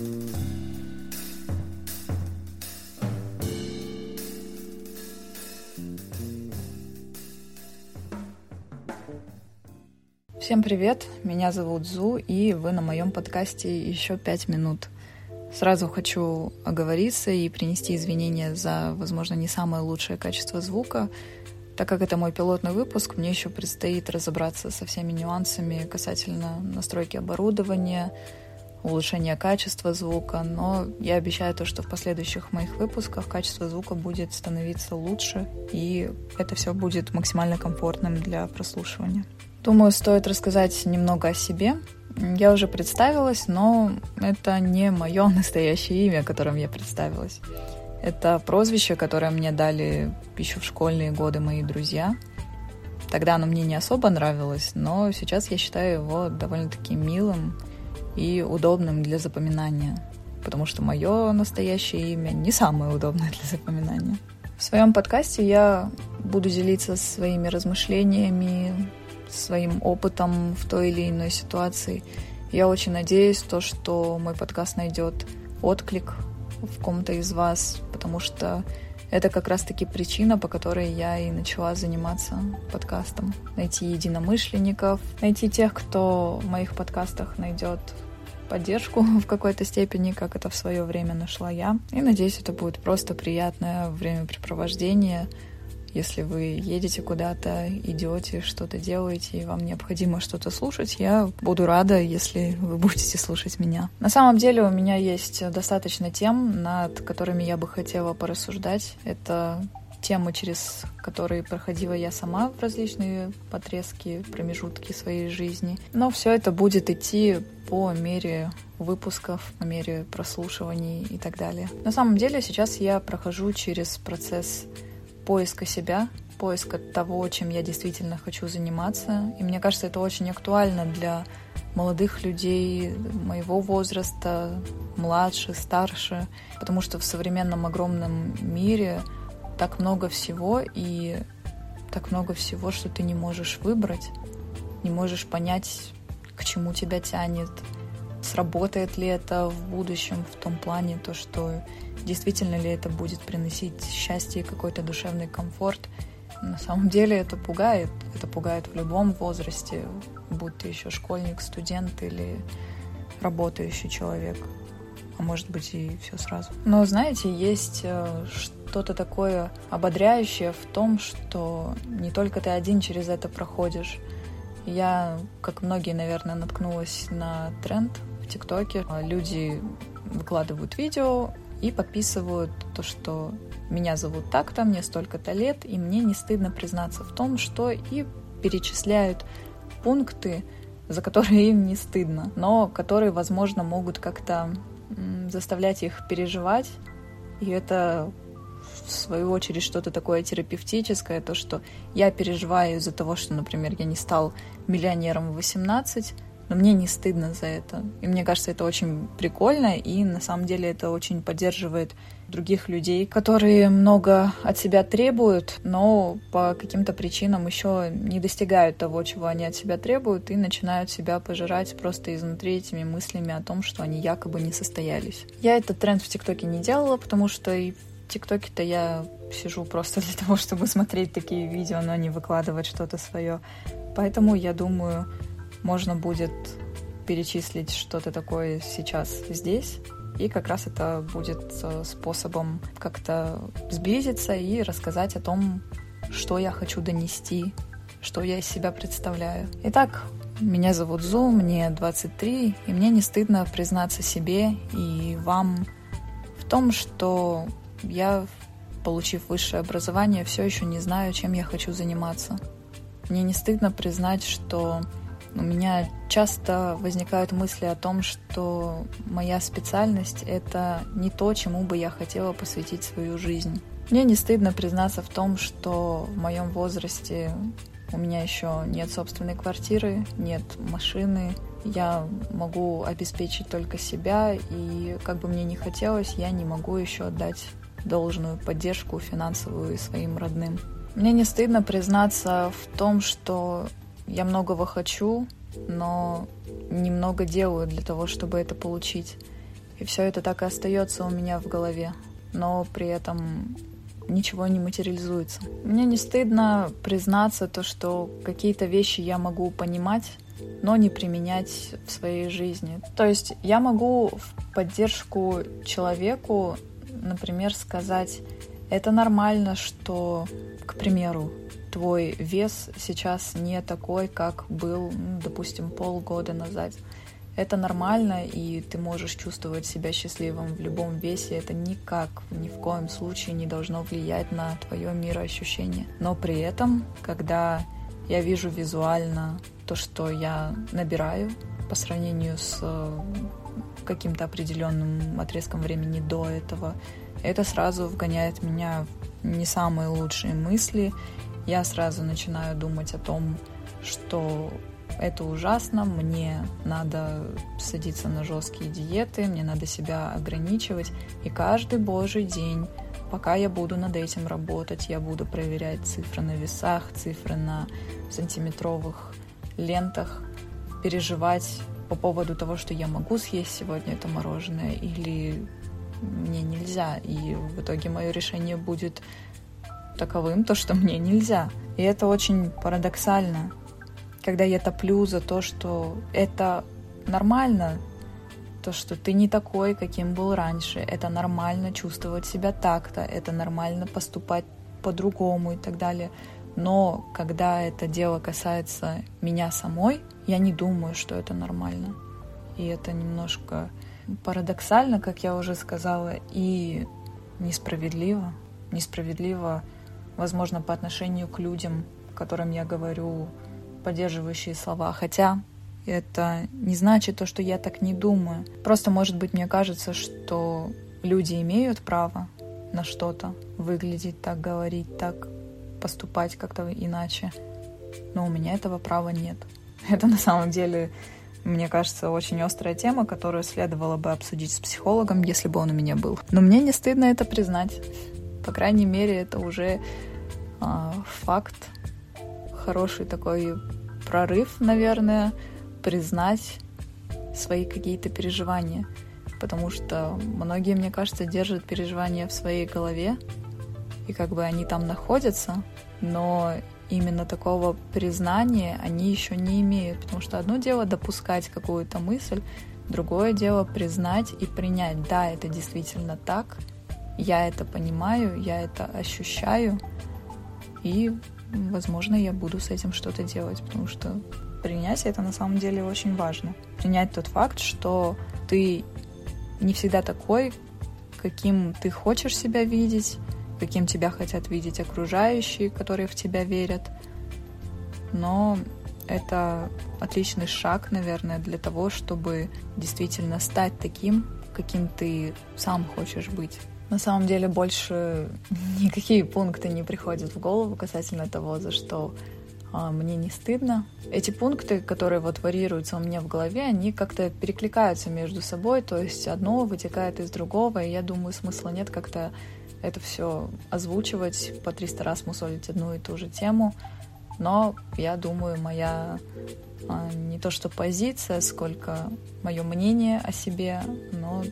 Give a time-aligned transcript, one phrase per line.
[0.00, 0.12] Всем
[10.62, 14.88] привет, меня зовут Зу, и вы на моем подкасте «Еще пять минут».
[15.52, 21.10] Сразу хочу оговориться и принести извинения за, возможно, не самое лучшее качество звука.
[21.76, 27.18] Так как это мой пилотный выпуск, мне еще предстоит разобраться со всеми нюансами касательно настройки
[27.18, 28.14] оборудования,
[28.82, 34.32] улучшения качества звука, но я обещаю то, что в последующих моих выпусках качество звука будет
[34.32, 39.24] становиться лучше, и это все будет максимально комфортным для прослушивания.
[39.62, 41.76] Думаю, стоит рассказать немного о себе.
[42.16, 47.40] Я уже представилась, но это не мое настоящее имя, которым я представилась.
[48.02, 52.14] Это прозвище, которое мне дали еще в школьные годы мои друзья.
[53.10, 57.58] Тогда оно мне не особо нравилось, но сейчас я считаю его довольно-таки милым
[58.20, 59.96] и удобным для запоминания,
[60.44, 64.18] потому что мое настоящее имя не самое удобное для запоминания.
[64.58, 65.90] В своем подкасте я
[66.22, 68.90] буду делиться своими размышлениями,
[69.30, 72.02] своим опытом в той или иной ситуации.
[72.52, 75.26] Я очень надеюсь, то, что мой подкаст найдет
[75.62, 76.14] отклик
[76.60, 78.64] в ком-то из вас, потому что
[79.10, 82.38] это как раз-таки причина, по которой я и начала заниматься
[82.70, 83.32] подкастом.
[83.56, 87.80] Найти единомышленников, найти тех, кто в моих подкастах найдет
[88.50, 91.78] поддержку в какой-то степени, как это в свое время нашла я.
[91.92, 95.28] И надеюсь, это будет просто приятное времяпрепровождение,
[95.94, 102.00] если вы едете куда-то, идете, что-то делаете, и вам необходимо что-то слушать, я буду рада,
[102.00, 103.90] если вы будете слушать меня.
[103.98, 108.94] На самом деле у меня есть достаточно тем, над которыми я бы хотела порассуждать.
[109.04, 109.64] Это
[110.10, 115.78] темы, через которые проходила я сама в различные подрезки, промежутки своей жизни.
[115.92, 118.50] Но все это будет идти по мере
[118.80, 121.68] выпусков, по мере прослушиваний и так далее.
[121.84, 124.66] На самом деле сейчас я прохожу через процесс
[125.26, 129.32] поиска себя, поиска того, чем я действительно хочу заниматься.
[129.38, 131.24] И мне кажется, это очень актуально для
[131.76, 132.92] молодых людей
[133.24, 134.60] моего возраста,
[134.96, 136.26] младше, старше,
[136.58, 139.02] потому что в современном огромном мире
[139.60, 141.18] так много всего и
[141.90, 144.10] так много всего, что ты не можешь выбрать,
[144.82, 145.92] не можешь понять,
[146.34, 147.50] к чему тебя тянет,
[148.22, 151.62] сработает ли это в будущем в том плане, то, что
[152.06, 155.90] действительно ли это будет приносить счастье и какой-то душевный комфорт.
[156.40, 157.90] На самом деле это пугает.
[158.14, 159.84] Это пугает в любом возрасте,
[160.30, 162.40] будь ты еще школьник, студент или
[163.20, 164.38] работающий человек.
[165.18, 166.50] А может быть и все сразу.
[166.64, 168.24] Но знаете, есть э,
[168.70, 173.98] что-то такое ободряющее в том, что не только ты один через это проходишь.
[174.64, 177.90] Я, как многие, наверное, наткнулась на тренд
[178.22, 178.84] в ТикТоке.
[179.02, 179.60] Люди
[180.04, 183.32] выкладывают видео, и подписывают то, что
[183.68, 188.06] меня зовут так-то, мне столько-то лет, и мне не стыдно признаться в том, что и
[188.40, 189.26] перечисляют
[189.82, 190.42] пункты,
[190.88, 194.50] за которые им не стыдно, но которые, возможно, могут как-то
[195.28, 196.70] заставлять их переживать,
[197.40, 198.10] и это
[198.88, 201.60] свою очередь что-то такое терапевтическое, то, что
[201.94, 204.32] я переживаю из-за того, что, например, я не стал
[204.66, 206.14] миллионером в 18,
[206.50, 207.84] но мне не стыдно за это.
[208.02, 211.92] И мне кажется, это очень прикольно, и на самом деле это очень поддерживает
[212.26, 219.02] других людей, которые много от себя требуют, но по каким-то причинам еще не достигают того,
[219.04, 223.62] чего они от себя требуют, и начинают себя пожирать просто изнутри этими мыслями о том,
[223.62, 225.26] что они якобы не состоялись.
[225.40, 227.74] Я этот тренд в ТикТоке не делала, потому что и
[228.10, 233.40] ТикТоке-то я сижу просто для того, чтобы смотреть такие видео, но не выкладывать что-то свое.
[233.96, 235.06] Поэтому я думаю,
[235.62, 236.32] можно будет
[237.06, 239.78] перечислить что-то такое сейчас здесь,
[240.18, 245.62] и как раз это будет э, способом как-то сблизиться и рассказать о том,
[246.10, 247.54] что я хочу донести,
[248.00, 249.48] что я из себя представляю.
[249.64, 250.04] Итак,
[250.40, 255.66] меня зовут Зу, мне 23, и мне не стыдно признаться себе и вам
[256.38, 257.46] в том, что
[257.82, 258.26] я,
[258.84, 262.38] получив высшее образование, все еще не знаю, чем я хочу заниматься.
[263.08, 264.80] Мне не стыдно признать, что
[265.34, 271.76] у меня часто возникают мысли о том, что моя специальность— это не то, чему бы
[271.76, 273.60] я хотела посвятить свою жизнь.
[273.90, 277.34] Мне не стыдно признаться в том, что в моем возрасте
[277.92, 281.32] у меня еще нет собственной квартиры, нет машины,
[281.64, 287.04] я могу обеспечить только себя, и как бы мне ни хотелось, я не могу еще
[287.04, 287.48] отдать
[287.84, 290.58] должную поддержку финансовую своим родным.
[290.94, 293.68] Мне не стыдно признаться в том, что
[294.06, 295.26] я многого хочу,
[295.68, 296.26] но
[296.70, 299.16] немного делаю для того, чтобы это получить.
[299.78, 301.92] И все это так и остается у меня в голове.
[302.32, 303.56] Но при этом
[304.08, 305.40] ничего не материализуется.
[305.64, 310.12] Мне не стыдно признаться то, что какие-то вещи я могу понимать,
[310.62, 312.80] но не применять в своей жизни.
[312.96, 316.56] То есть я могу в поддержку человеку,
[316.92, 318.20] например, сказать,
[318.70, 320.26] это нормально, что,
[320.64, 321.32] к примеру,
[321.70, 326.72] твой вес сейчас не такой, как был, ну, допустим, полгода назад.
[327.36, 331.36] Это нормально, и ты можешь чувствовать себя счастливым в любом весе.
[331.36, 335.86] Это никак, ни в коем случае не должно влиять на твое мироощущение.
[336.00, 337.62] Но при этом, когда
[338.08, 341.30] я вижу визуально то, что я набираю
[341.68, 342.60] по сравнению с
[343.94, 346.74] каким-то определенным отрезком времени до этого,
[347.24, 348.86] это сразу вгоняет меня
[349.22, 350.92] в не самые лучшие мысли.
[351.46, 353.36] Я сразу начинаю думать о том,
[353.82, 354.50] что
[354.98, 357.26] это ужасно, мне надо
[357.58, 360.92] садиться на жесткие диеты, мне надо себя ограничивать.
[361.24, 362.66] И каждый божий день,
[363.10, 367.66] пока я буду над этим работать, я буду проверять цифры на весах, цифры на
[368.10, 369.14] сантиметровых
[369.56, 370.22] лентах,
[370.82, 371.60] переживать
[371.90, 375.44] по поводу того, что я могу съесть сегодня это мороженое или
[376.00, 376.98] мне нельзя.
[376.98, 379.02] И в итоге мое решение будет
[379.98, 381.50] таковым, то, что мне нельзя.
[381.76, 383.50] И это очень парадоксально,
[384.24, 386.64] когда я топлю за то, что это
[387.08, 387.78] нормально,
[388.62, 393.86] то, что ты не такой, каким был раньше, это нормально чувствовать себя так-то, это нормально
[393.86, 394.44] поступать
[394.82, 396.10] по-другому и так далее.
[396.60, 401.94] Но когда это дело касается меня самой, я не думаю, что это нормально.
[402.58, 403.70] И это немножко
[404.24, 406.86] парадоксально, как я уже сказала, и
[407.38, 408.34] несправедливо.
[408.72, 409.62] Несправедливо,
[410.18, 413.28] возможно, по отношению к людям, которым я говорю
[413.82, 414.92] поддерживающие слова.
[414.92, 415.40] Хотя
[415.86, 418.44] это не значит то, что я так не думаю.
[418.62, 420.70] Просто, может быть, мне кажется, что
[421.02, 422.28] люди имеют право
[422.74, 425.26] на что-то, выглядеть так, говорить так,
[425.80, 427.32] поступать как-то иначе.
[428.14, 429.36] Но у меня этого права нет.
[429.90, 430.90] Это на самом деле,
[431.44, 435.74] мне кажется, очень острая тема, которую следовало бы обсудить с психологом, если бы он у
[435.74, 436.18] меня был.
[436.30, 437.80] Но мне не стыдно это признать.
[438.44, 439.80] По крайней мере, это уже
[440.60, 441.56] э, факт,
[442.54, 443.54] хороший такой
[444.06, 445.32] прорыв, наверное,
[445.82, 446.58] признать
[447.34, 448.86] свои какие-то переживания.
[449.40, 453.16] Потому что многие, мне кажется, держат переживания в своей голове,
[454.10, 455.62] и как бы они там находятся,
[456.00, 456.54] но
[456.90, 460.00] именно такого признания они еще не имеют.
[460.00, 462.42] Потому что одно дело допускать какую-то мысль,
[462.88, 466.58] другое дело признать и принять, да, это действительно так,
[467.18, 469.78] я это понимаю, я это ощущаю,
[470.82, 471.12] и
[471.52, 474.20] возможно, я буду с этим что-то делать, потому что
[474.62, 476.54] принять это на самом деле очень важно.
[476.78, 478.16] Принять тот факт, что
[478.48, 478.84] ты
[479.60, 480.52] не всегда такой,
[481.22, 483.18] каким ты хочешь себя видеть,
[483.60, 486.90] каким тебя хотят видеть окружающие, которые в тебя верят.
[488.12, 488.58] Но
[489.06, 489.70] это
[490.00, 496.58] отличный шаг, наверное, для того, чтобы действительно стать таким, каким ты сам хочешь быть.
[496.88, 498.28] На самом деле больше
[498.80, 502.14] никакие пункты не приходят в голову касательно того, за что
[502.72, 503.86] а, мне не стыдно.
[504.10, 508.96] Эти пункты, которые вот варьируются у меня в голове, они как-то перекликаются между собой, то
[508.96, 512.32] есть одно вытекает из другого, и я думаю, смысла нет как-то
[512.82, 516.74] это все озвучивать, по 300 раз мусолить одну и ту же тему.
[517.38, 519.18] Но я думаю, моя
[519.88, 522.10] а, не то что позиция, сколько
[522.42, 523.82] мое мнение о себе,
[524.12, 524.44] но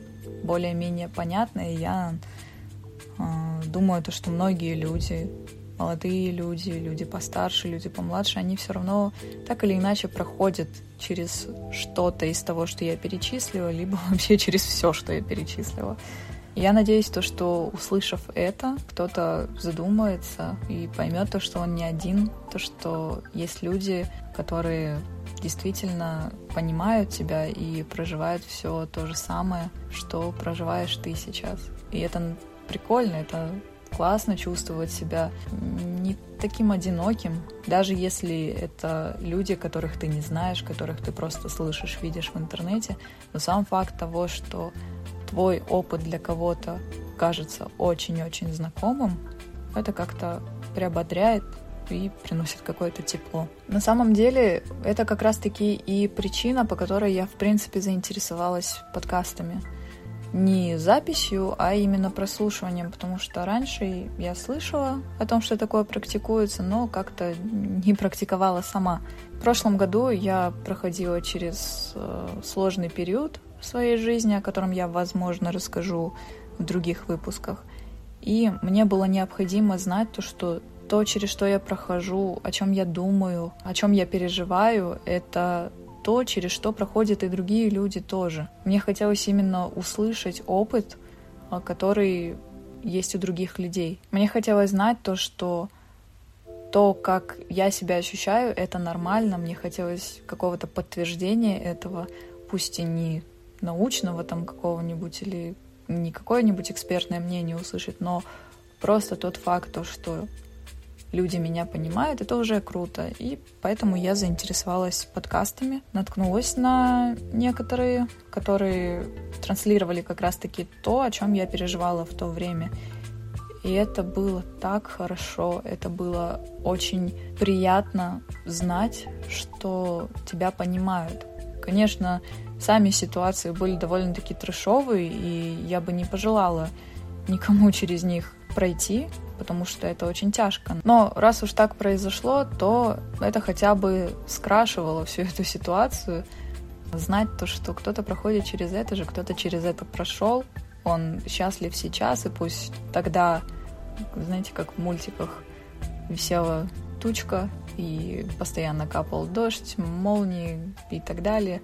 [0.42, 2.14] более-менее понятно, и я
[3.18, 5.30] э, думаю, то, что многие люди,
[5.78, 9.12] молодые люди, люди постарше, люди помладше, они все равно
[9.46, 10.68] так или иначе проходят
[10.98, 15.96] через что-то из того, что я перечислила, либо вообще через все, что я перечислила.
[16.58, 22.32] Я надеюсь, то, что услышав это, кто-то задумается и поймет то, что он не один,
[22.50, 24.98] то, что есть люди, которые
[25.40, 31.60] действительно понимают тебя и проживают все то же самое, что проживаешь ты сейчас.
[31.92, 32.34] И это
[32.66, 33.52] прикольно, это
[33.96, 41.00] классно чувствовать себя не таким одиноким, даже если это люди, которых ты не знаешь, которых
[41.00, 42.96] ты просто слышишь, видишь в интернете.
[43.32, 44.72] Но сам факт того, что
[45.28, 46.78] твой опыт для кого-то
[47.16, 49.18] кажется очень-очень знакомым,
[49.74, 50.42] это как-то
[50.74, 51.44] приободряет
[51.90, 53.48] и приносит какое-то тепло.
[53.66, 59.62] На самом деле, это как раз-таки и причина, по которой я, в принципе, заинтересовалась подкастами.
[60.34, 66.62] Не записью, а именно прослушиванием, потому что раньше я слышала о том, что такое практикуется,
[66.62, 69.00] но как-то не практиковала сама.
[69.32, 74.88] В прошлом году я проходила через э, сложный период в своей жизни, о котором я,
[74.88, 76.14] возможно, расскажу
[76.58, 77.64] в других выпусках.
[78.20, 82.84] И мне было необходимо знать то, что то, через что я прохожу, о чем я
[82.84, 85.70] думаю, о чем я переживаю, это
[86.02, 88.48] то, через что проходят и другие люди тоже.
[88.64, 90.96] Мне хотелось именно услышать опыт,
[91.50, 92.36] а, который
[92.82, 94.00] есть у других людей.
[94.10, 95.68] Мне хотелось знать то, что
[96.72, 99.38] то, как я себя ощущаю, это нормально.
[99.38, 102.06] Мне хотелось какого-то подтверждения этого,
[102.50, 103.22] пусть и не
[103.60, 105.54] научного там какого-нибудь или
[105.88, 108.22] не какое-нибудь экспертное мнение услышать, но
[108.80, 110.26] просто тот факт, то, что
[111.12, 113.10] люди меня понимают, это уже круто.
[113.18, 119.06] И поэтому я заинтересовалась подкастами, наткнулась на некоторые, которые
[119.42, 122.70] транслировали как раз-таки то, о чем я переживала в то время.
[123.64, 131.26] И это было так хорошо, это было очень приятно знать, что тебя понимают.
[131.68, 132.22] Конечно,
[132.58, 136.70] сами ситуации были довольно-таки трешовые, и я бы не пожелала
[137.28, 139.08] никому через них пройти,
[139.38, 140.78] потому что это очень тяжко.
[140.82, 146.24] Но раз уж так произошло, то это хотя бы скрашивало всю эту ситуацию.
[146.94, 150.44] Знать то, что кто-то проходит через это же, кто-то через это прошел,
[150.84, 153.42] он счастлив сейчас, и пусть тогда,
[154.16, 155.42] знаете, как в мультиках,
[156.08, 156.66] висела
[156.98, 161.62] тучка, и постоянно капал дождь, молнии и так далее,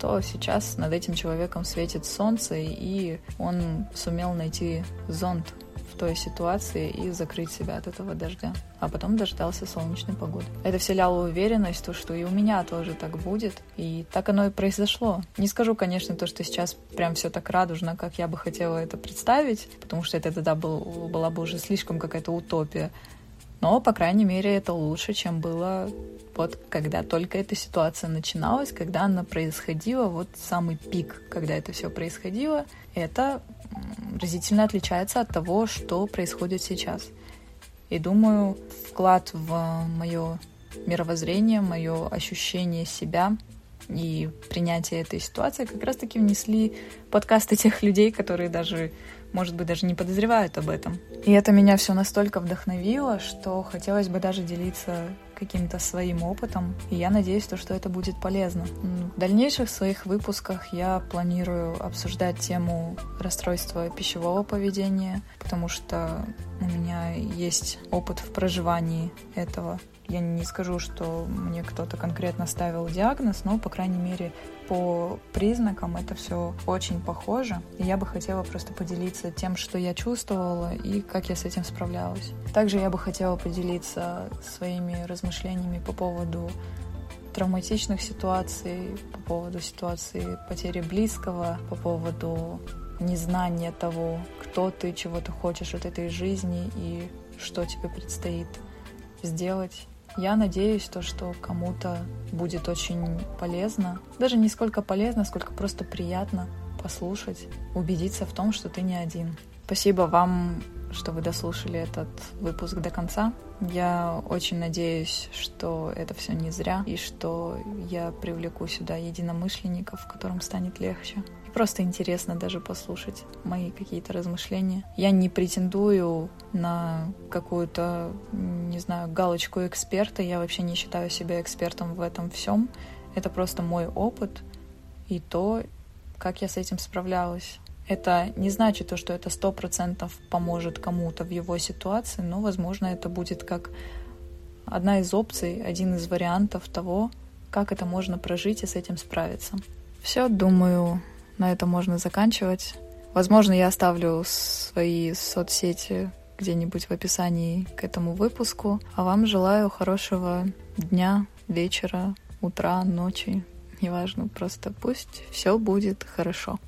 [0.00, 5.54] то сейчас над этим человеком светит солнце, и он сумел найти зонт
[5.92, 8.52] в той ситуации и закрыть себя от этого дождя.
[8.80, 10.44] А потом дождался солнечной погоды.
[10.62, 13.54] Это вселяло уверенность, то, что и у меня тоже так будет.
[13.76, 15.22] И так оно и произошло.
[15.38, 18.96] Не скажу, конечно, то, что сейчас прям все так радужно, как я бы хотела это
[18.96, 22.90] представить, потому что это тогда был, была бы уже слишком какая-то утопия.
[23.60, 25.90] Но, по крайней мере, это лучше, чем было
[26.36, 31.88] вот когда только эта ситуация начиналась, когда она происходила, вот самый пик, когда это все
[31.88, 33.42] происходило, это
[34.20, 37.08] разительно отличается от того, что происходит сейчас.
[37.88, 38.58] И думаю,
[38.88, 40.38] вклад в мое
[40.86, 43.36] мировоззрение, мое ощущение себя
[43.88, 46.76] и принятие этой ситуации как раз-таки внесли
[47.10, 48.92] подкасты тех людей, которые даже
[49.32, 50.98] может быть, даже не подозревают об этом.
[51.24, 56.96] И это меня все настолько вдохновило, что хотелось бы даже делиться каким-то своим опытом, и
[56.96, 58.64] я надеюсь, то, что это будет полезно.
[59.16, 66.24] В дальнейших своих выпусках я планирую обсуждать тему расстройства пищевого поведения, потому что
[66.60, 69.78] у меня есть опыт в проживании этого.
[70.08, 74.32] Я не скажу, что мне кто-то конкретно ставил диагноз, но, по крайней мере,
[74.68, 77.60] по признакам это все очень похоже.
[77.78, 81.64] И я бы хотела просто поделиться тем, что я чувствовала и как я с этим
[81.64, 82.32] справлялась.
[82.52, 86.50] Также я бы хотела поделиться своими размышлениями по поводу
[87.34, 92.60] травматичных ситуаций, по поводу ситуации потери близкого, по поводу
[92.98, 98.48] незнания того, кто ты, чего ты хочешь от этой жизни и что тебе предстоит
[99.22, 101.98] сделать я надеюсь, то, что кому-то
[102.32, 104.00] будет очень полезно.
[104.18, 106.46] Даже не сколько полезно, сколько просто приятно
[106.82, 109.36] послушать, убедиться в том, что ты не один.
[109.64, 112.08] Спасибо вам, что вы дослушали этот
[112.40, 113.32] выпуск до конца.
[113.60, 117.58] Я очень надеюсь, что это все не зря, и что
[117.88, 121.22] я привлеку сюда единомышленников, которым станет легче
[121.56, 124.84] просто интересно даже послушать мои какие-то размышления.
[124.98, 130.20] Я не претендую на какую-то, не знаю, галочку эксперта.
[130.20, 132.68] Я вообще не считаю себя экспертом в этом всем.
[133.14, 134.42] Это просто мой опыт
[135.08, 135.62] и то,
[136.18, 137.58] как я с этим справлялась.
[137.88, 142.86] Это не значит то, что это сто процентов поможет кому-то в его ситуации, но, возможно,
[142.86, 143.70] это будет как
[144.64, 147.10] одна из опций, один из вариантов того,
[147.50, 149.56] как это можно прожить и с этим справиться.
[150.02, 151.00] Все, думаю,
[151.38, 152.74] на этом можно заканчивать.
[153.14, 158.80] Возможно, я оставлю свои соцсети где-нибудь в описании к этому выпуску.
[158.94, 160.44] А вам желаю хорошего
[160.76, 163.44] дня, вечера, утра, ночи.
[163.80, 166.58] Неважно, просто пусть все будет хорошо.